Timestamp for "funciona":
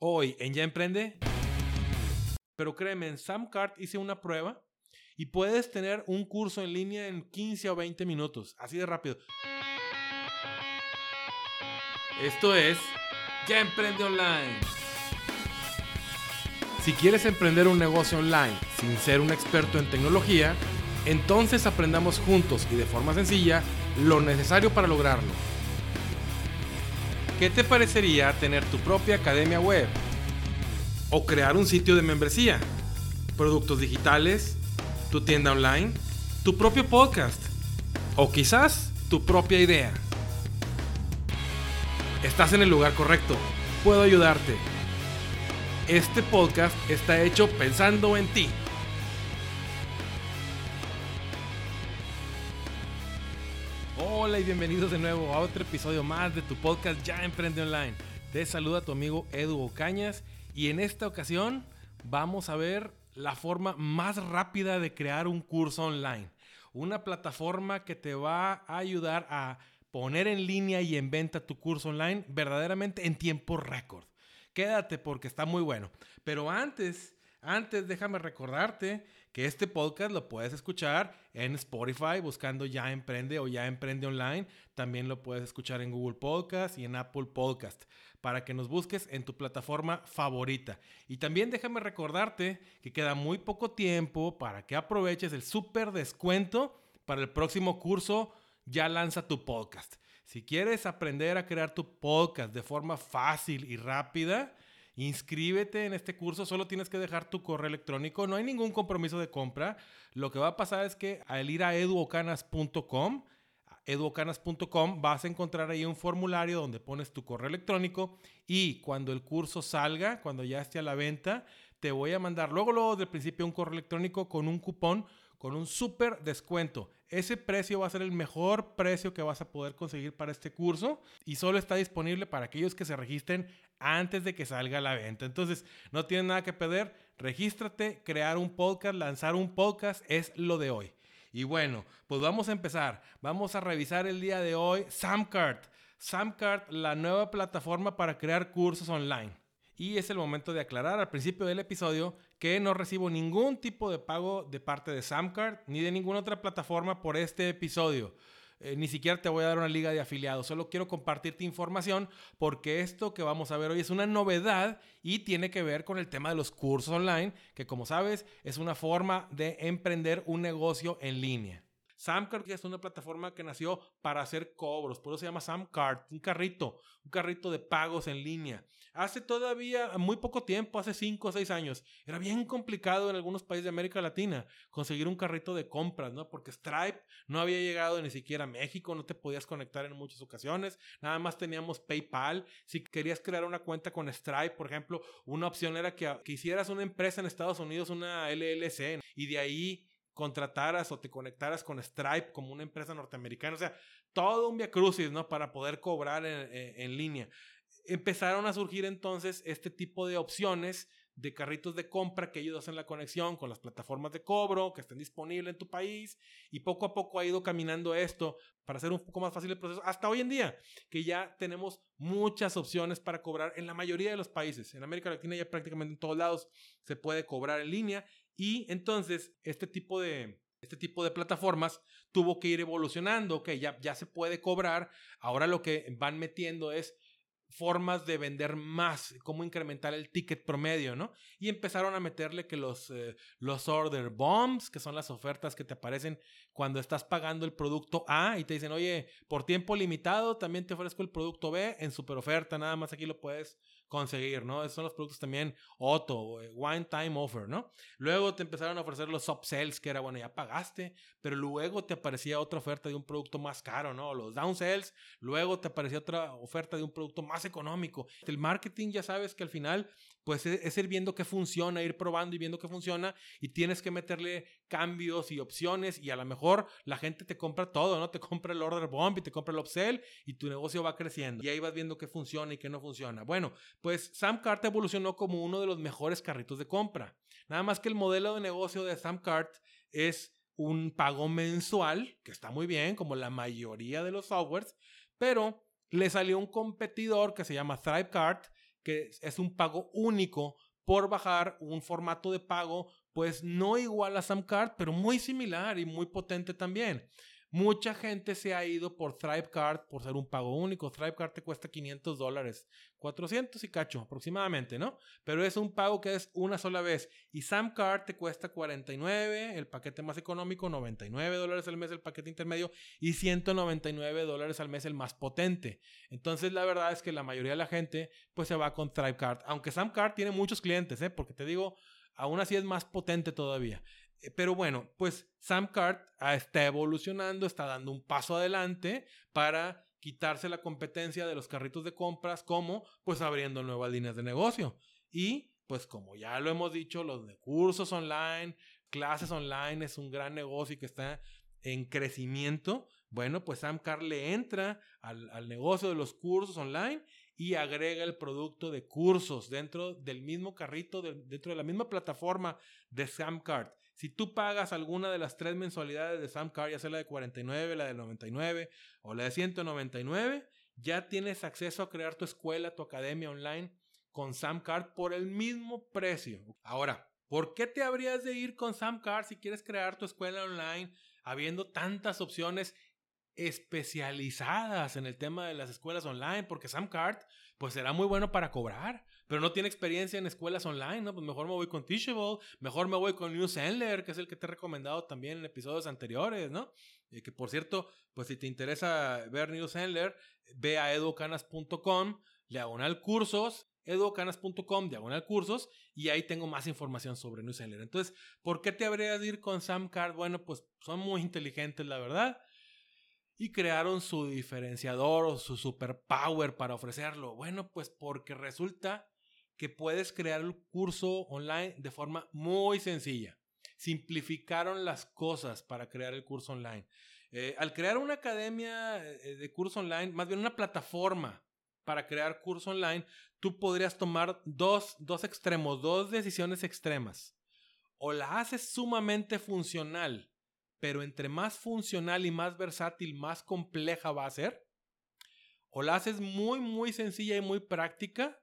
271.24-271.82, 272.68-273.14, 282.06-282.52, 282.78-283.22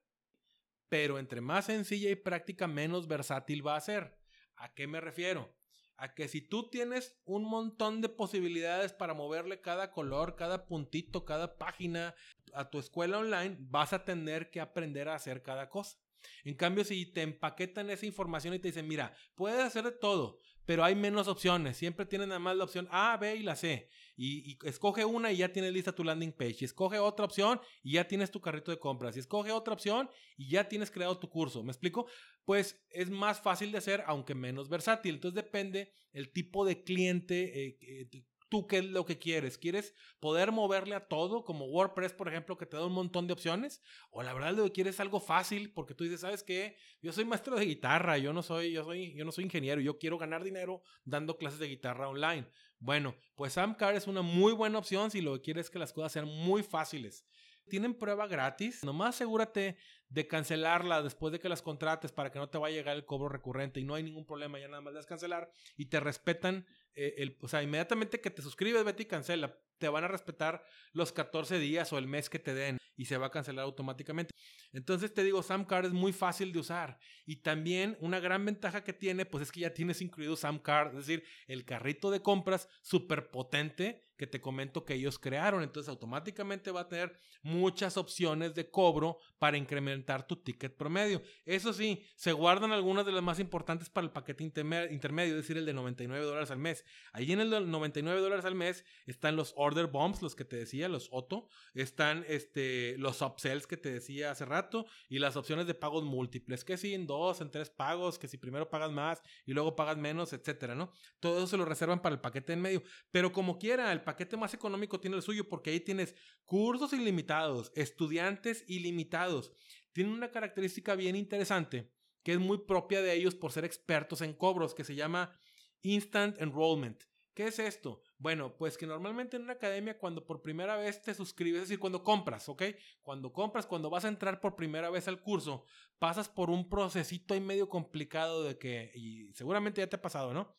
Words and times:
pero 0.89 1.19
entre 1.19 1.41
más 1.41 1.65
sencilla 1.65 2.09
y 2.09 2.15
práctica, 2.15 2.67
menos 2.67 3.07
versátil 3.07 3.65
va 3.65 3.75
a 3.75 3.81
ser. 3.81 4.17
¿A 4.55 4.73
qué 4.73 4.87
me 4.87 5.01
refiero? 5.01 5.55
A 5.97 6.13
que 6.13 6.27
si 6.27 6.41
tú 6.41 6.69
tienes 6.69 7.19
un 7.23 7.43
montón 7.43 8.01
de 8.01 8.09
posibilidades 8.09 8.93
para 8.93 9.13
moverle 9.13 9.61
cada 9.61 9.91
color, 9.91 10.35
cada 10.35 10.67
puntito, 10.67 11.25
cada 11.25 11.57
página 11.57 12.15
a 12.53 12.69
tu 12.69 12.79
escuela 12.79 13.19
online, 13.19 13.57
vas 13.59 13.93
a 13.93 14.03
tener 14.03 14.49
que 14.49 14.59
aprender 14.59 15.07
a 15.07 15.15
hacer 15.15 15.41
cada 15.41 15.69
cosa. 15.69 15.97
En 16.43 16.55
cambio, 16.55 16.83
si 16.83 17.05
te 17.05 17.21
empaquetan 17.21 17.89
esa 17.89 18.05
información 18.05 18.53
y 18.53 18.59
te 18.59 18.69
dicen, 18.69 18.87
mira, 18.87 19.15
puedes 19.35 19.63
hacer 19.63 19.83
de 19.83 19.91
todo, 19.91 20.39
pero 20.65 20.83
hay 20.83 20.95
menos 20.95 21.27
opciones. 21.27 21.77
Siempre 21.77 22.05
tienes 22.05 22.27
nada 22.27 22.39
más 22.39 22.55
la 22.55 22.63
opción 22.63 22.87
A, 22.91 23.15
B 23.17 23.35
y 23.35 23.43
la 23.43 23.55
C. 23.55 23.89
Y, 24.15 24.57
escoge 24.63 25.05
una 25.05 25.31
y 25.31 25.37
ya 25.37 25.51
tienes 25.51 25.73
lista 25.73 25.93
tu 25.93 26.03
landing 26.03 26.31
page. 26.31 26.57
Y 26.61 26.65
escoge 26.65 26.99
otra 26.99 27.25
opción 27.25 27.59
y 27.83 27.93
ya 27.93 28.07
tienes 28.07 28.31
tu 28.31 28.41
carrito 28.41 28.71
de 28.71 28.79
compras. 28.79 29.15
Y 29.15 29.19
escoge 29.19 29.51
otra 29.51 29.73
opción 29.73 30.09
y 30.37 30.49
ya 30.49 30.67
tienes 30.67 30.91
creado 30.91 31.17
tu 31.17 31.29
curso. 31.29 31.63
¿Me 31.63 31.71
explico? 31.71 32.07
Pues 32.45 32.85
es 32.89 33.09
más 33.09 33.41
fácil 33.41 33.71
de 33.71 33.79
hacer, 33.79 34.03
aunque 34.07 34.35
menos 34.35 34.69
versátil. 34.69 35.15
Entonces 35.15 35.35
depende 35.35 35.91
el 36.13 36.31
tipo 36.31 36.65
de 36.65 36.83
cliente 36.83 37.77
eh, 37.81 38.25
tú 38.49 38.67
qué 38.67 38.79
es 38.79 38.85
lo 38.85 39.05
que 39.05 39.17
quieres. 39.17 39.57
¿Quieres 39.57 39.93
poder 40.19 40.51
moverle 40.51 40.95
a 40.95 41.07
todo, 41.07 41.43
como 41.43 41.65
WordPress, 41.65 42.13
por 42.13 42.27
ejemplo, 42.27 42.57
que 42.57 42.65
te 42.65 42.77
da 42.77 42.85
un 42.85 42.93
montón 42.93 43.27
de 43.27 43.33
opciones? 43.33 43.81
O 44.09 44.23
la 44.23 44.33
verdad 44.33 44.53
lo 44.53 44.63
que 44.65 44.71
quieres 44.71 44.99
algo 44.99 45.19
fácil, 45.19 45.71
porque 45.73 45.93
tú 45.93 46.03
dices, 46.03 46.21
¿sabes 46.21 46.43
qué? 46.43 46.77
Yo 47.01 47.11
soy 47.11 47.25
maestro 47.25 47.55
de 47.55 47.65
guitarra, 47.65 48.17
yo 48.17 48.33
no 48.33 48.43
soy, 48.43 48.71
yo 48.71 48.83
soy, 48.83 49.13
yo 49.15 49.25
no 49.25 49.31
soy 49.31 49.45
ingeniero, 49.45 49.81
yo 49.81 49.97
quiero 49.97 50.17
ganar 50.17 50.43
dinero 50.43 50.81
dando 51.03 51.37
clases 51.37 51.59
de 51.59 51.67
guitarra 51.67 52.09
online. 52.09 52.47
Bueno, 52.85 53.15
pues 53.33 53.53
Samcar 53.53 53.95
es 53.95 54.05
una 54.05 54.21
muy 54.21 54.53
buena 54.53 54.77
opción 54.77 55.09
si 55.09 55.19
lo 55.19 55.33
que 55.33 55.41
quieres 55.41 55.65
es 55.65 55.69
que 55.71 55.79
las 55.79 55.91
cosas 55.91 56.11
sean 56.11 56.27
muy 56.27 56.61
fáciles. 56.61 57.25
Tienen 57.67 57.95
prueba 57.95 58.27
gratis. 58.27 58.83
Nomás 58.83 59.15
asegúrate 59.15 59.75
de 60.07 60.27
cancelarla 60.27 61.01
después 61.01 61.31
de 61.31 61.39
que 61.39 61.49
las 61.49 61.63
contrates 61.63 62.11
para 62.11 62.31
que 62.31 62.37
no 62.37 62.47
te 62.47 62.59
vaya 62.59 62.75
a 62.75 62.77
llegar 62.77 62.95
el 62.95 63.03
cobro 63.03 63.27
recurrente 63.27 63.79
y 63.79 63.85
no 63.85 63.95
hay 63.95 64.03
ningún 64.03 64.23
problema. 64.23 64.59
Ya 64.59 64.67
nada 64.67 64.81
más 64.81 64.93
las 64.93 65.07
cancelar 65.07 65.49
y 65.75 65.87
te 65.87 65.99
respetan. 65.99 66.67
Eh, 66.95 67.15
el, 67.17 67.37
o 67.41 67.47
sea, 67.47 67.61
inmediatamente 67.61 68.21
que 68.21 68.31
te 68.31 68.41
suscribes, 68.41 68.83
vete 68.83 69.03
y 69.03 69.05
cancela. 69.05 69.57
Te 69.77 69.89
van 69.89 70.05
a 70.05 70.07
respetar 70.07 70.63
los 70.93 71.11
14 71.11 71.59
días 71.59 71.91
o 71.91 71.97
el 71.97 72.07
mes 72.07 72.29
que 72.29 72.39
te 72.39 72.53
den 72.53 72.77
y 72.95 73.05
se 73.05 73.17
va 73.17 73.27
a 73.27 73.31
cancelar 73.31 73.65
automáticamente. 73.65 74.33
Entonces 74.71 75.13
te 75.13 75.23
digo, 75.23 75.43
Samcard 75.43 75.87
es 75.87 75.91
muy 75.91 76.13
fácil 76.13 76.53
de 76.53 76.59
usar 76.59 76.97
y 77.25 77.37
también 77.37 77.97
una 77.99 78.19
gran 78.19 78.45
ventaja 78.45 78.83
que 78.83 78.93
tiene 78.93 79.25
pues 79.25 79.43
es 79.43 79.51
que 79.51 79.61
ya 79.61 79.73
tienes 79.73 80.01
incluido 80.01 80.35
Samcard, 80.37 80.97
es 80.97 81.07
decir, 81.07 81.23
el 81.47 81.65
carrito 81.65 82.09
de 82.11 82.21
compras 82.21 82.69
súper 82.81 83.29
potente 83.31 84.04
que 84.17 84.27
te 84.27 84.41
comento 84.41 84.85
que 84.85 84.95
ellos 84.95 85.19
crearon. 85.19 85.63
Entonces 85.63 85.89
automáticamente 85.89 86.71
va 86.71 86.81
a 86.81 86.87
tener 86.87 87.17
muchas 87.41 87.97
opciones 87.97 88.55
de 88.55 88.69
cobro 88.69 89.17
para 89.39 89.57
incrementar 89.57 90.25
tu 90.27 90.37
ticket 90.37 90.75
promedio. 90.75 91.21
Eso 91.45 91.73
sí, 91.73 92.03
se 92.15 92.31
guardan 92.31 92.71
algunas 92.71 93.05
de 93.05 93.11
las 93.11 93.23
más 93.23 93.39
importantes 93.39 93.89
para 93.89 94.05
el 94.05 94.11
paquete 94.11 94.43
intermedio, 94.43 95.35
es 95.35 95.41
decir, 95.41 95.57
el 95.57 95.65
de 95.65 95.73
99 95.73 96.25
dólares 96.25 96.51
al 96.51 96.59
mes. 96.59 96.85
Ahí 97.13 97.31
en 97.31 97.39
el 97.39 97.49
de 97.49 97.61
99 97.61 98.21
dólares 98.21 98.45
al 98.45 98.55
mes 98.55 98.85
están 99.05 99.35
los 99.35 99.53
order 99.55 99.87
bombs, 99.87 100.21
los 100.21 100.35
que 100.35 100.45
te 100.45 100.57
decía, 100.57 100.89
los 100.89 101.09
OTO, 101.11 101.47
están 101.73 102.25
este, 102.27 102.95
los 102.97 103.21
upsells 103.21 103.67
que 103.67 103.77
te 103.77 103.91
decía 103.91 104.31
hace 104.31 104.45
rato 104.45 104.85
y 105.09 105.19
las 105.19 105.35
opciones 105.35 105.67
de 105.67 105.73
pagos 105.73 106.03
múltiples, 106.03 106.63
que 106.63 106.77
si 106.77 106.93
en 106.93 107.07
dos, 107.07 107.41
en 107.41 107.51
tres 107.51 107.69
pagos, 107.69 108.17
que 108.17 108.27
si 108.27 108.37
primero 108.37 108.69
pagas 108.69 108.91
más 108.91 109.21
y 109.45 109.53
luego 109.53 109.75
pagas 109.75 109.97
menos, 109.97 110.33
etcétera, 110.33 110.75
¿no? 110.75 110.91
Todo 111.19 111.37
eso 111.37 111.47
se 111.47 111.57
lo 111.57 111.65
reservan 111.65 112.01
para 112.01 112.15
el 112.15 112.21
paquete 112.21 112.53
en 112.53 112.61
medio. 112.61 112.83
Pero 113.11 113.31
como 113.31 113.57
quiera, 113.57 113.91
el 113.91 114.01
paquete 114.05 114.37
más 114.37 114.53
económico 114.53 115.01
tiene 115.01 115.17
el 115.17 115.21
suyo 115.21 115.49
porque 115.49 115.71
ahí 115.71 115.81
tienes 115.81 116.15
cursos 116.45 116.93
ilimitados, 116.93 117.73
estudiantes 117.75 118.63
ilimitados. 118.67 119.51
Tienen 119.91 120.13
una 120.13 120.31
característica 120.31 120.95
bien 120.95 121.17
interesante 121.17 121.91
que 122.25 122.33
es 122.33 122.39
muy 122.39 122.57
propia 122.57 123.03
de 123.03 123.13
ellos 123.13 123.35
por 123.35 123.51
ser 123.51 123.65
expertos 123.65 124.21
en 124.21 124.33
cobros, 124.33 124.73
que 124.73 124.83
se 124.83 124.95
llama 124.95 125.37
Instant 125.83 126.41
Enrollment. 126.41 127.03
¿Qué 127.35 127.45
es 127.47 127.59
esto? 127.59 128.01
Bueno, 128.17 128.55
pues 128.57 128.77
que 128.79 128.87
normalmente 128.87 129.37
en 129.37 129.43
una 129.43 129.53
academia 129.53 129.99
cuando 129.99 130.25
por 130.25 130.41
primera 130.41 130.75
vez 130.75 131.03
te 131.03 131.13
suscribes, 131.13 131.61
es 131.61 131.67
decir, 131.67 131.79
cuando 131.79 132.01
compras, 132.01 132.49
¿ok? 132.49 132.63
Cuando 133.03 133.31
compras, 133.31 133.67
cuando 133.67 133.91
vas 133.91 134.05
a 134.05 134.07
entrar 134.07 134.39
por 134.39 134.55
primera 134.55 134.89
vez 134.89 135.07
al 135.07 135.21
curso, 135.21 135.65
pasas 135.99 136.27
por 136.27 136.49
un 136.49 136.67
procesito 136.67 137.35
ahí 137.35 137.41
medio 137.41 137.69
complicado 137.69 138.43
de 138.43 138.57
que, 138.57 138.89
y 138.95 139.31
seguramente 139.33 139.81
ya 139.81 139.87
te 139.87 139.97
ha 139.97 140.01
pasado, 140.01 140.33
¿no? 140.33 140.55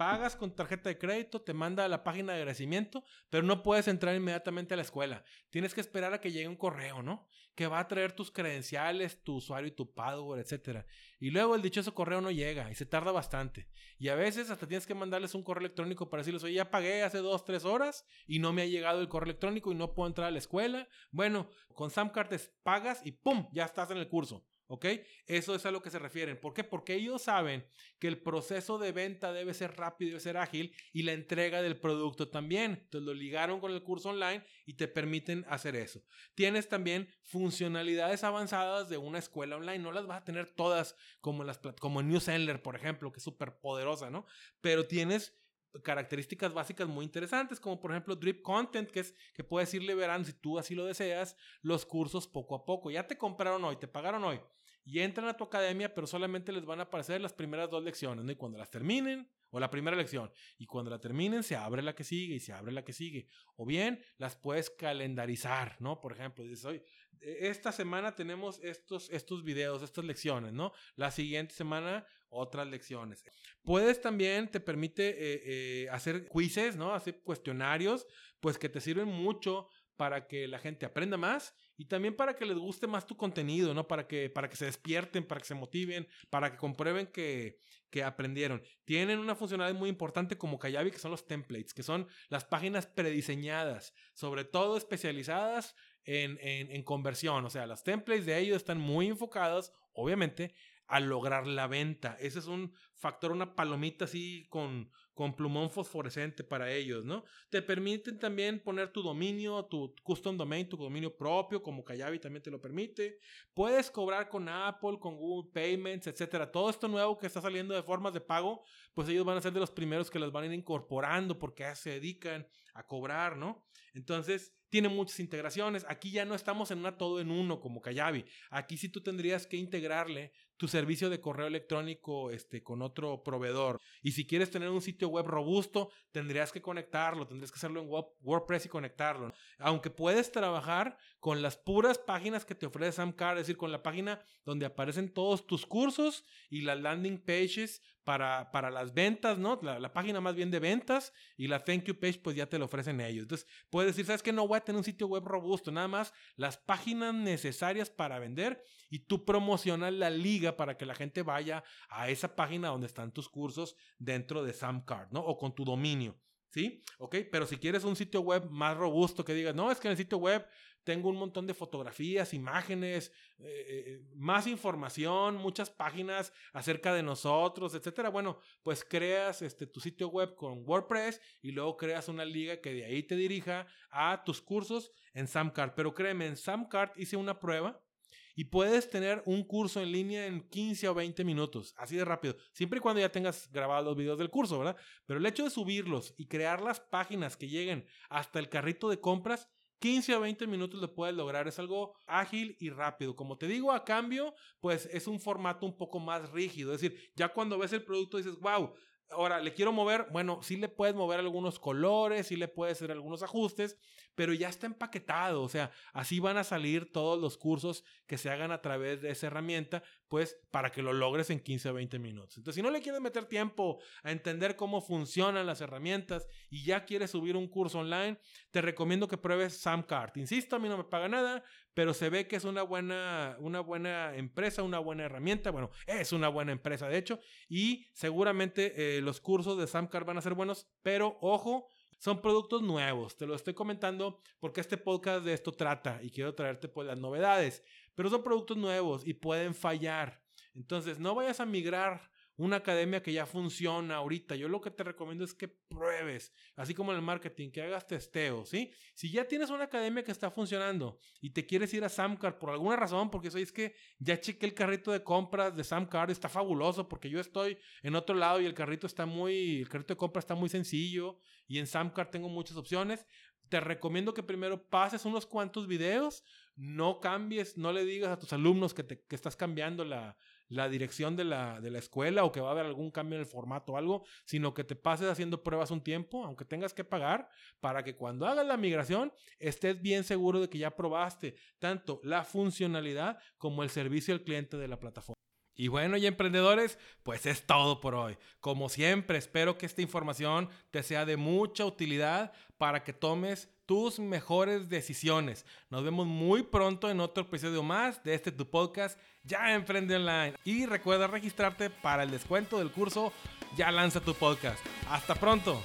Pagas 0.00 0.34
con 0.34 0.56
tarjeta 0.56 0.88
de 0.88 0.96
crédito, 0.96 1.42
te 1.42 1.52
manda 1.52 1.84
a 1.84 1.88
la 1.88 2.02
página 2.02 2.32
de 2.32 2.38
agradecimiento, 2.38 3.04
pero 3.28 3.42
no 3.42 3.62
puedes 3.62 3.86
entrar 3.86 4.16
inmediatamente 4.16 4.72
a 4.72 4.78
la 4.78 4.82
escuela. 4.82 5.22
Tienes 5.50 5.74
que 5.74 5.82
esperar 5.82 6.14
a 6.14 6.22
que 6.22 6.32
llegue 6.32 6.48
un 6.48 6.56
correo, 6.56 7.02
¿no? 7.02 7.28
Que 7.54 7.66
va 7.66 7.80
a 7.80 7.86
traer 7.86 8.12
tus 8.12 8.30
credenciales, 8.30 9.22
tu 9.22 9.34
usuario 9.34 9.68
y 9.68 9.72
tu 9.72 9.92
password, 9.92 10.38
etc. 10.38 10.86
Y 11.18 11.28
luego 11.28 11.54
el 11.54 11.60
dichoso 11.60 11.94
correo 11.94 12.22
no 12.22 12.30
llega 12.30 12.70
y 12.70 12.74
se 12.76 12.86
tarda 12.86 13.12
bastante. 13.12 13.68
Y 13.98 14.08
a 14.08 14.14
veces 14.14 14.48
hasta 14.48 14.66
tienes 14.66 14.86
que 14.86 14.94
mandarles 14.94 15.34
un 15.34 15.42
correo 15.42 15.66
electrónico 15.66 16.08
para 16.08 16.22
decirles, 16.22 16.44
oye, 16.44 16.54
ya 16.54 16.70
pagué 16.70 17.02
hace 17.02 17.18
dos, 17.18 17.44
tres 17.44 17.66
horas 17.66 18.06
y 18.26 18.38
no 18.38 18.54
me 18.54 18.62
ha 18.62 18.66
llegado 18.66 19.02
el 19.02 19.08
correo 19.10 19.26
electrónico 19.26 19.70
y 19.70 19.74
no 19.74 19.92
puedo 19.92 20.08
entrar 20.08 20.28
a 20.28 20.30
la 20.30 20.38
escuela. 20.38 20.88
Bueno, 21.10 21.50
con 21.74 21.90
Samcard 21.90 22.34
pagas 22.62 23.04
y 23.04 23.12
¡pum! 23.12 23.50
Ya 23.52 23.66
estás 23.66 23.90
en 23.90 23.98
el 23.98 24.08
curso. 24.08 24.46
¿Ok? 24.72 24.86
Eso 25.26 25.56
es 25.56 25.66
a 25.66 25.72
lo 25.72 25.82
que 25.82 25.90
se 25.90 25.98
refieren. 25.98 26.38
¿Por 26.38 26.54
qué? 26.54 26.62
Porque 26.62 26.94
ellos 26.94 27.22
saben 27.22 27.66
que 27.98 28.06
el 28.06 28.22
proceso 28.22 28.78
de 28.78 28.92
venta 28.92 29.32
debe 29.32 29.52
ser 29.52 29.76
rápido, 29.76 30.10
debe 30.10 30.20
ser 30.20 30.36
ágil 30.36 30.72
y 30.92 31.02
la 31.02 31.12
entrega 31.12 31.60
del 31.60 31.76
producto 31.76 32.28
también. 32.28 32.78
Entonces 32.84 33.04
lo 33.04 33.12
ligaron 33.12 33.58
con 33.58 33.72
el 33.72 33.82
curso 33.82 34.10
online 34.10 34.44
y 34.66 34.74
te 34.74 34.86
permiten 34.86 35.44
hacer 35.48 35.74
eso. 35.74 36.04
Tienes 36.36 36.68
también 36.68 37.08
funcionalidades 37.24 38.22
avanzadas 38.22 38.88
de 38.88 38.96
una 38.96 39.18
escuela 39.18 39.56
online. 39.56 39.80
No 39.80 39.90
las 39.90 40.06
vas 40.06 40.20
a 40.20 40.24
tener 40.24 40.46
todas 40.54 40.94
como, 41.20 41.42
las, 41.42 41.58
como 41.80 42.00
New 42.00 42.20
Sendler, 42.20 42.62
por 42.62 42.76
ejemplo, 42.76 43.10
que 43.10 43.18
es 43.18 43.24
súper 43.24 43.58
poderosa, 43.58 44.08
¿no? 44.08 44.24
Pero 44.60 44.86
tienes 44.86 45.36
características 45.82 46.52
básicas 46.52 46.86
muy 46.86 47.04
interesantes, 47.04 47.58
como 47.58 47.80
por 47.80 47.90
ejemplo 47.90 48.14
Drip 48.14 48.40
Content, 48.42 48.88
que 48.88 49.00
es 49.00 49.16
que 49.34 49.42
puedes 49.42 49.72
ir 49.74 49.82
liberando, 49.82 50.26
si 50.26 50.32
tú 50.32 50.60
así 50.60 50.76
lo 50.76 50.84
deseas, 50.84 51.36
los 51.60 51.84
cursos 51.86 52.28
poco 52.28 52.54
a 52.54 52.64
poco. 52.64 52.90
Ya 52.92 53.08
te 53.08 53.18
compraron 53.18 53.64
hoy, 53.64 53.76
te 53.76 53.88
pagaron 53.88 54.22
hoy 54.22 54.40
y 54.90 54.98
entran 54.98 55.28
a 55.28 55.36
tu 55.36 55.44
academia, 55.44 55.94
pero 55.94 56.04
solamente 56.04 56.50
les 56.50 56.64
van 56.64 56.80
a 56.80 56.82
aparecer 56.82 57.20
las 57.20 57.32
primeras 57.32 57.70
dos 57.70 57.84
lecciones, 57.84 58.24
¿no? 58.24 58.32
Y 58.32 58.34
cuando 58.34 58.58
las 58.58 58.70
terminen, 58.70 59.30
o 59.50 59.60
la 59.60 59.70
primera 59.70 59.96
lección, 59.96 60.32
y 60.58 60.66
cuando 60.66 60.90
la 60.90 60.98
terminen, 60.98 61.44
se 61.44 61.54
abre 61.54 61.80
la 61.80 61.94
que 61.94 62.02
sigue 62.02 62.34
y 62.34 62.40
se 62.40 62.52
abre 62.52 62.72
la 62.72 62.84
que 62.84 62.92
sigue. 62.92 63.28
O 63.54 63.64
bien 63.64 64.02
las 64.18 64.34
puedes 64.34 64.68
calendarizar, 64.68 65.76
¿no? 65.80 66.00
Por 66.00 66.14
ejemplo, 66.14 66.42
dices, 66.42 66.64
hoy, 66.64 66.82
esta 67.20 67.70
semana 67.70 68.16
tenemos 68.16 68.58
estos, 68.64 69.08
estos 69.10 69.44
videos, 69.44 69.80
estas 69.82 70.04
lecciones, 70.04 70.52
¿no? 70.52 70.72
La 70.96 71.12
siguiente 71.12 71.54
semana, 71.54 72.04
otras 72.28 72.66
lecciones. 72.66 73.24
Puedes 73.62 74.00
también, 74.00 74.50
te 74.50 74.58
permite 74.58 75.10
eh, 75.10 75.42
eh, 75.84 75.90
hacer 75.90 76.28
quizzes, 76.28 76.74
¿no? 76.74 76.94
Hacer 76.94 77.20
cuestionarios, 77.22 78.08
pues 78.40 78.58
que 78.58 78.68
te 78.68 78.80
sirven 78.80 79.06
mucho 79.06 79.68
para 79.96 80.26
que 80.26 80.48
la 80.48 80.58
gente 80.58 80.84
aprenda 80.84 81.16
más 81.16 81.54
y 81.80 81.86
también 81.86 82.14
para 82.14 82.36
que 82.36 82.44
les 82.44 82.58
guste 82.58 82.86
más 82.86 83.06
tu 83.06 83.16
contenido, 83.16 83.72
¿no? 83.72 83.88
Para 83.88 84.06
que, 84.06 84.28
para 84.28 84.50
que 84.50 84.56
se 84.56 84.66
despierten, 84.66 85.26
para 85.26 85.40
que 85.40 85.46
se 85.46 85.54
motiven, 85.54 86.06
para 86.28 86.50
que 86.50 86.58
comprueben 86.58 87.06
que, 87.06 87.58
que 87.88 88.04
aprendieron. 88.04 88.62
Tienen 88.84 89.18
una 89.18 89.34
funcionalidad 89.34 89.78
muy 89.78 89.88
importante 89.88 90.36
como 90.36 90.58
Kayabi, 90.58 90.90
que 90.90 90.98
son 90.98 91.10
los 91.10 91.26
templates, 91.26 91.72
que 91.72 91.82
son 91.82 92.06
las 92.28 92.44
páginas 92.44 92.86
prediseñadas, 92.86 93.94
sobre 94.12 94.44
todo 94.44 94.76
especializadas 94.76 95.74
en, 96.04 96.36
en, 96.42 96.70
en 96.70 96.82
conversión. 96.82 97.46
O 97.46 97.48
sea, 97.48 97.66
las 97.66 97.82
templates 97.82 98.26
de 98.26 98.38
ellos 98.38 98.58
están 98.58 98.78
muy 98.78 99.06
enfocadas, 99.06 99.72
obviamente, 99.94 100.52
a 100.90 100.98
lograr 100.98 101.46
la 101.46 101.68
venta. 101.68 102.16
Ese 102.20 102.40
es 102.40 102.46
un 102.46 102.74
factor, 102.96 103.30
una 103.30 103.54
palomita 103.54 104.06
así 104.06 104.46
con, 104.50 104.90
con 105.14 105.34
plumón 105.34 105.70
fosforescente 105.70 106.42
para 106.42 106.72
ellos, 106.72 107.04
¿no? 107.04 107.24
Te 107.48 107.62
permiten 107.62 108.18
también 108.18 108.60
poner 108.60 108.92
tu 108.92 109.00
dominio, 109.00 109.64
tu 109.66 109.94
custom 110.02 110.36
domain, 110.36 110.68
tu 110.68 110.76
dominio 110.76 111.16
propio, 111.16 111.62
como 111.62 111.84
Kayabi 111.84 112.18
también 112.18 112.42
te 112.42 112.50
lo 112.50 112.60
permite. 112.60 113.18
Puedes 113.54 113.88
cobrar 113.88 114.28
con 114.28 114.48
Apple, 114.48 114.98
con 114.98 115.16
Google 115.16 115.50
Payments, 115.52 116.08
etcétera. 116.08 116.50
Todo 116.50 116.68
esto 116.68 116.88
nuevo 116.88 117.16
que 117.16 117.28
está 117.28 117.40
saliendo 117.40 117.72
de 117.72 117.84
formas 117.84 118.12
de 118.12 118.20
pago, 118.20 118.64
pues 118.92 119.08
ellos 119.08 119.24
van 119.24 119.38
a 119.38 119.40
ser 119.40 119.52
de 119.52 119.60
los 119.60 119.70
primeros 119.70 120.10
que 120.10 120.18
las 120.18 120.32
van 120.32 120.42
a 120.42 120.46
ir 120.46 120.52
incorporando 120.52 121.38
porque 121.38 121.72
se 121.76 121.90
dedican 121.90 122.46
a 122.74 122.84
cobrar, 122.84 123.36
¿no? 123.36 123.64
Entonces, 123.94 124.54
tiene 124.70 124.88
muchas 124.88 125.20
integraciones. 125.20 125.84
Aquí 125.88 126.10
ya 126.10 126.24
no 126.24 126.34
estamos 126.34 126.70
en 126.70 126.78
una 126.78 126.96
todo 126.96 127.20
en 127.20 127.30
uno 127.30 127.60
como 127.60 127.82
Kayabi. 127.82 128.24
Aquí 128.50 128.78
sí 128.78 128.88
tú 128.88 129.02
tendrías 129.02 129.46
que 129.46 129.56
integrarle 129.56 130.32
tu 130.56 130.68
servicio 130.68 131.08
de 131.08 131.20
correo 131.20 131.46
electrónico 131.46 132.30
este, 132.30 132.62
con 132.62 132.82
otro 132.82 133.22
proveedor. 133.22 133.80
Y 134.02 134.12
si 134.12 134.26
quieres 134.26 134.50
tener 134.50 134.68
un 134.68 134.82
sitio 134.82 135.08
web 135.08 135.26
robusto, 135.26 135.90
tendrías 136.12 136.52
que 136.52 136.60
conectarlo, 136.60 137.26
tendrías 137.26 137.50
que 137.50 137.56
hacerlo 137.56 137.80
en 137.80 137.88
WordPress 138.20 138.66
y 138.66 138.68
conectarlo. 138.68 139.32
Aunque 139.58 139.90
puedes 139.90 140.30
trabajar 140.30 140.98
con 141.20 141.42
las 141.42 141.56
puras 141.58 141.98
páginas 141.98 142.44
que 142.46 142.54
te 142.54 142.66
ofrece 142.66 142.92
Samcar, 142.92 143.36
es 143.36 143.42
decir, 143.42 143.58
con 143.58 143.70
la 143.70 143.82
página 143.82 144.20
donde 144.44 144.66
aparecen 144.66 145.12
todos 145.12 145.46
tus 145.46 145.66
cursos 145.66 146.24
y 146.48 146.62
las 146.62 146.80
landing 146.80 147.18
pages 147.18 147.82
para, 148.04 148.50
para 148.50 148.70
las 148.70 148.94
ventas, 148.94 149.38
¿no? 149.38 149.60
La, 149.62 149.92
página 149.92 150.20
más 150.20 150.34
bien 150.34 150.50
de 150.50 150.58
ventas 150.58 151.12
y 151.36 151.46
la 151.46 151.62
thank 151.62 151.84
you 151.84 151.94
page 151.94 152.20
pues 152.20 152.34
ya 152.34 152.46
te 152.48 152.58
lo 152.58 152.64
ofrecen 152.64 153.00
ellos. 153.02 153.22
Entonces 153.22 153.46
puedes 153.68 153.92
decir, 153.94 154.06
¿sabes 154.06 154.22
que 154.22 154.32
No 154.32 154.48
voy 154.48 154.56
a 154.56 154.64
tener 154.64 154.78
un 154.78 154.84
sitio 154.84 155.06
web 155.06 155.24
robusto, 155.24 155.70
nada 155.70 155.88
más 155.88 156.12
las 156.36 156.56
páginas 156.56 157.14
necesarias 157.14 157.90
para 157.90 158.18
vender 158.18 158.64
y 158.88 159.00
tú 159.00 159.24
promocionas 159.24 159.92
la 159.92 160.08
liga 160.08 160.56
para 160.56 160.76
que 160.76 160.86
la 160.86 160.94
gente 160.94 161.22
vaya 161.22 161.62
a 161.90 162.08
esa 162.08 162.34
página 162.34 162.68
donde 162.68 162.86
están 162.86 163.12
tus 163.12 163.28
cursos 163.28 163.76
dentro 163.98 164.42
de 164.42 164.54
Samcard, 164.54 165.12
¿no? 165.12 165.20
O 165.20 165.36
con 165.36 165.54
tu 165.54 165.64
dominio. 165.64 166.18
¿Sí? 166.50 166.82
Ok, 166.98 167.16
pero 167.30 167.46
si 167.46 167.58
quieres 167.58 167.84
un 167.84 167.94
sitio 167.94 168.22
web 168.22 168.50
más 168.50 168.76
robusto 168.76 169.24
que 169.24 169.34
digas, 169.34 169.54
no, 169.54 169.70
es 169.70 169.78
que 169.78 169.86
en 169.86 169.92
el 169.92 169.96
sitio 169.96 170.18
web 170.18 170.44
tengo 170.84 171.08
un 171.08 171.16
montón 171.16 171.46
de 171.46 171.54
fotografías, 171.54 172.34
imágenes, 172.34 173.12
eh, 173.38 173.64
eh, 173.68 174.02
más 174.14 174.46
información, 174.46 175.36
muchas 175.36 175.70
páginas 175.70 176.32
acerca 176.52 176.94
de 176.94 177.02
nosotros, 177.02 177.74
etcétera. 177.74 178.08
Bueno, 178.08 178.38
pues 178.62 178.84
creas 178.84 179.42
este, 179.42 179.66
tu 179.66 179.80
sitio 179.80 180.08
web 180.08 180.34
con 180.34 180.62
WordPress 180.66 181.20
y 181.42 181.52
luego 181.52 181.76
creas 181.76 182.08
una 182.08 182.24
liga 182.24 182.60
que 182.60 182.72
de 182.72 182.84
ahí 182.84 183.02
te 183.02 183.16
dirija 183.16 183.66
a 183.90 184.22
tus 184.24 184.40
cursos 184.40 184.92
en 185.14 185.28
Samcard. 185.28 185.74
Pero 185.74 185.94
créeme, 185.94 186.26
en 186.26 186.36
Samcard 186.36 186.92
hice 186.96 187.16
una 187.16 187.38
prueba 187.38 187.82
y 188.34 188.44
puedes 188.44 188.88
tener 188.88 189.22
un 189.26 189.44
curso 189.44 189.80
en 189.82 189.92
línea 189.92 190.26
en 190.26 190.48
15 190.48 190.88
o 190.88 190.94
20 190.94 191.24
minutos, 191.24 191.74
así 191.76 191.96
de 191.96 192.04
rápido, 192.04 192.36
siempre 192.52 192.78
y 192.78 192.80
cuando 192.80 193.00
ya 193.00 193.12
tengas 193.12 193.50
grabados 193.52 193.84
los 193.84 193.96
videos 193.96 194.18
del 194.18 194.30
curso, 194.30 194.58
¿verdad? 194.58 194.76
Pero 195.04 195.18
el 195.18 195.26
hecho 195.26 195.44
de 195.44 195.50
subirlos 195.50 196.14
y 196.16 196.26
crear 196.26 196.62
las 196.62 196.80
páginas 196.80 197.36
que 197.36 197.48
lleguen 197.48 197.86
hasta 198.08 198.38
el 198.38 198.48
carrito 198.48 198.88
de 198.88 199.00
compras, 199.00 199.48
15 199.80 200.14
a 200.14 200.18
20 200.18 200.46
minutos 200.46 200.80
lo 200.80 200.94
puedes 200.94 201.16
lograr. 201.16 201.48
Es 201.48 201.58
algo 201.58 201.94
ágil 202.06 202.56
y 202.60 202.70
rápido. 202.70 203.16
Como 203.16 203.36
te 203.36 203.46
digo, 203.46 203.72
a 203.72 203.84
cambio, 203.84 204.34
pues 204.60 204.88
es 204.92 205.06
un 205.06 205.18
formato 205.18 205.66
un 205.66 205.76
poco 205.76 205.98
más 205.98 206.30
rígido. 206.30 206.72
Es 206.72 206.80
decir, 206.80 207.10
ya 207.16 207.30
cuando 207.30 207.58
ves 207.58 207.72
el 207.72 207.82
producto 207.82 208.18
dices, 208.18 208.38
wow, 208.38 208.74
Ahora, 209.10 209.40
le 209.40 209.52
quiero 209.52 209.72
mover, 209.72 210.06
bueno, 210.12 210.40
sí 210.42 210.56
le 210.56 210.68
puedes 210.68 210.94
mover 210.94 211.18
algunos 211.18 211.58
colores, 211.58 212.28
sí 212.28 212.36
le 212.36 212.46
puedes 212.46 212.78
hacer 212.78 212.92
algunos 212.92 213.22
ajustes, 213.22 213.76
pero 214.14 214.32
ya 214.32 214.48
está 214.48 214.66
empaquetado, 214.66 215.42
o 215.42 215.48
sea, 215.48 215.72
así 215.92 216.20
van 216.20 216.36
a 216.36 216.44
salir 216.44 216.92
todos 216.92 217.20
los 217.20 217.36
cursos 217.36 217.84
que 218.06 218.18
se 218.18 218.30
hagan 218.30 218.52
a 218.52 218.60
través 218.60 219.02
de 219.02 219.10
esa 219.10 219.26
herramienta, 219.26 219.82
pues 220.08 220.38
para 220.50 220.70
que 220.70 220.82
lo 220.82 220.92
logres 220.92 221.30
en 221.30 221.40
15 221.40 221.70
o 221.70 221.74
20 221.74 221.98
minutos. 221.98 222.36
Entonces, 222.36 222.56
si 222.56 222.62
no 222.62 222.70
le 222.70 222.82
quieres 222.82 223.00
meter 223.00 223.26
tiempo 223.26 223.80
a 224.02 224.12
entender 224.12 224.56
cómo 224.56 224.80
funcionan 224.80 225.46
las 225.46 225.60
herramientas 225.60 226.26
y 226.48 226.64
ya 226.64 226.84
quieres 226.84 227.10
subir 227.10 227.36
un 227.36 227.48
curso 227.48 227.80
online, 227.80 228.18
te 228.50 228.62
recomiendo 228.62 229.08
que 229.08 229.18
pruebes 229.18 229.56
Samcart. 229.58 230.16
Insisto, 230.18 230.56
a 230.56 230.58
mí 230.58 230.68
no 230.68 230.76
me 230.76 230.84
paga 230.84 231.08
nada, 231.08 231.42
pero 231.74 231.94
se 231.94 232.10
ve 232.10 232.26
que 232.26 232.36
es 232.36 232.44
una 232.44 232.62
buena, 232.62 233.36
una 233.40 233.60
buena 233.60 234.14
empresa, 234.14 234.62
una 234.62 234.78
buena 234.78 235.04
herramienta. 235.04 235.50
Bueno, 235.50 235.70
es 235.86 236.12
una 236.12 236.28
buena 236.28 236.52
empresa, 236.52 236.88
de 236.88 236.98
hecho, 236.98 237.20
y 237.48 237.86
seguramente 237.92 238.96
eh, 238.96 239.00
los 239.00 239.20
cursos 239.20 239.58
de 239.58 239.66
Samcar 239.66 240.04
van 240.04 240.18
a 240.18 240.22
ser 240.22 240.34
buenos, 240.34 240.68
pero 240.82 241.18
ojo, 241.20 241.68
son 241.98 242.22
productos 242.22 242.62
nuevos. 242.62 243.16
Te 243.16 243.26
lo 243.26 243.34
estoy 243.34 243.54
comentando 243.54 244.20
porque 244.40 244.60
este 244.62 244.78
podcast 244.78 245.24
de 245.24 245.34
esto 245.34 245.52
trata 245.52 246.00
y 246.02 246.10
quiero 246.10 246.34
traerte 246.34 246.68
pues 246.68 246.86
las 246.86 246.98
novedades, 246.98 247.62
pero 247.94 248.08
son 248.08 248.22
productos 248.22 248.56
nuevos 248.56 249.06
y 249.06 249.14
pueden 249.14 249.54
fallar. 249.54 250.22
Entonces, 250.54 250.98
no 250.98 251.14
vayas 251.14 251.40
a 251.40 251.46
migrar 251.46 252.10
una 252.40 252.56
academia 252.56 253.02
que 253.02 253.12
ya 253.12 253.26
funciona 253.26 253.96
ahorita. 253.96 254.34
Yo 254.34 254.48
lo 254.48 254.62
que 254.62 254.70
te 254.70 254.82
recomiendo 254.82 255.24
es 255.24 255.34
que 255.34 255.48
pruebes, 255.48 256.32
así 256.56 256.74
como 256.74 256.90
en 256.90 256.96
el 256.96 257.04
marketing, 257.04 257.50
que 257.50 257.62
hagas 257.62 257.86
testeo, 257.86 258.46
¿sí? 258.46 258.70
Si 258.94 259.10
ya 259.10 259.26
tienes 259.26 259.50
una 259.50 259.64
academia 259.64 260.02
que 260.02 260.10
está 260.10 260.30
funcionando 260.30 260.98
y 261.20 261.30
te 261.30 261.44
quieres 261.44 261.72
ir 261.74 261.84
a 261.84 261.90
Samcard 261.90 262.38
por 262.38 262.50
alguna 262.50 262.76
razón, 262.76 263.10
porque 263.10 263.30
soy 263.30 263.42
es 263.42 263.52
que 263.52 263.74
ya 263.98 264.18
chequé 264.18 264.46
el 264.46 264.54
carrito 264.54 264.90
de 264.90 265.02
compras 265.02 265.54
de 265.54 265.64
Samcard, 265.64 266.10
está 266.10 266.30
fabuloso, 266.30 266.88
porque 266.88 267.10
yo 267.10 267.20
estoy 267.20 267.58
en 267.82 267.94
otro 267.94 268.14
lado 268.14 268.40
y 268.40 268.46
el 268.46 268.54
carrito 268.54 268.86
está 268.86 269.04
muy, 269.04 269.60
el 269.60 269.68
carrito 269.68 269.92
de 269.92 269.98
compras 269.98 270.24
está 270.24 270.34
muy 270.34 270.48
sencillo 270.48 271.18
y 271.46 271.58
en 271.58 271.66
Samcard 271.66 272.08
tengo 272.08 272.30
muchas 272.30 272.56
opciones. 272.56 273.06
Te 273.50 273.60
recomiendo 273.60 274.14
que 274.14 274.22
primero 274.22 274.66
pases 274.68 275.04
unos 275.04 275.26
cuantos 275.26 275.66
videos, 275.66 276.24
no 276.56 277.00
cambies, 277.00 277.58
no 277.58 277.72
le 277.72 277.84
digas 277.84 278.10
a 278.12 278.18
tus 278.18 278.32
alumnos 278.32 278.72
que, 278.72 278.84
te, 278.84 279.02
que 279.02 279.16
estás 279.16 279.34
cambiando 279.36 279.84
la, 279.84 280.16
la 280.50 280.68
dirección 280.68 281.16
de 281.16 281.24
la, 281.24 281.60
de 281.60 281.70
la 281.70 281.78
escuela 281.78 282.24
o 282.24 282.32
que 282.32 282.40
va 282.40 282.48
a 282.48 282.52
haber 282.52 282.66
algún 282.66 282.90
cambio 282.90 283.16
en 283.16 283.20
el 283.20 283.26
formato 283.26 283.72
o 283.72 283.76
algo, 283.76 284.04
sino 284.26 284.52
que 284.52 284.64
te 284.64 284.76
pases 284.76 285.08
haciendo 285.08 285.42
pruebas 285.42 285.70
un 285.70 285.80
tiempo, 285.80 286.24
aunque 286.24 286.44
tengas 286.44 286.74
que 286.74 286.84
pagar, 286.84 287.28
para 287.60 287.82
que 287.82 287.96
cuando 287.96 288.26
hagas 288.26 288.46
la 288.46 288.56
migración 288.56 289.12
estés 289.38 289.80
bien 289.80 290.04
seguro 290.04 290.40
de 290.40 290.50
que 290.50 290.58
ya 290.58 290.76
probaste 290.76 291.36
tanto 291.58 292.00
la 292.04 292.24
funcionalidad 292.24 293.18
como 293.38 293.62
el 293.62 293.70
servicio 293.70 294.12
al 294.12 294.22
cliente 294.22 294.56
de 294.56 294.68
la 294.68 294.78
plataforma. 294.78 295.14
Y 295.60 295.68
bueno, 295.68 295.98
y 295.98 296.06
emprendedores, 296.06 296.78
pues 297.02 297.26
es 297.26 297.46
todo 297.46 297.82
por 297.82 297.94
hoy. 297.94 298.16
Como 298.40 298.70
siempre, 298.70 299.18
espero 299.18 299.58
que 299.58 299.66
esta 299.66 299.82
información 299.82 300.48
te 300.70 300.82
sea 300.82 301.04
de 301.04 301.18
mucha 301.18 301.66
utilidad 301.66 302.32
para 302.56 302.82
que 302.82 302.94
tomes 302.94 303.46
tus 303.66 303.98
mejores 303.98 304.70
decisiones. 304.70 305.44
Nos 305.68 305.84
vemos 305.84 306.06
muy 306.06 306.44
pronto 306.44 306.88
en 306.88 306.98
otro 306.98 307.24
episodio 307.24 307.62
más 307.62 308.02
de 308.02 308.14
este 308.14 308.32
tu 308.32 308.48
podcast, 308.48 308.98
Ya 309.22 309.54
Emprende 309.54 309.96
Online. 309.96 310.32
Y 310.44 310.64
recuerda 310.64 311.08
registrarte 311.08 311.68
para 311.68 312.04
el 312.04 312.10
descuento 312.10 312.58
del 312.58 312.72
curso 312.72 313.12
Ya 313.54 313.70
Lanza 313.70 314.00
tu 314.00 314.14
podcast. 314.14 314.64
Hasta 314.88 315.14
pronto. 315.14 315.60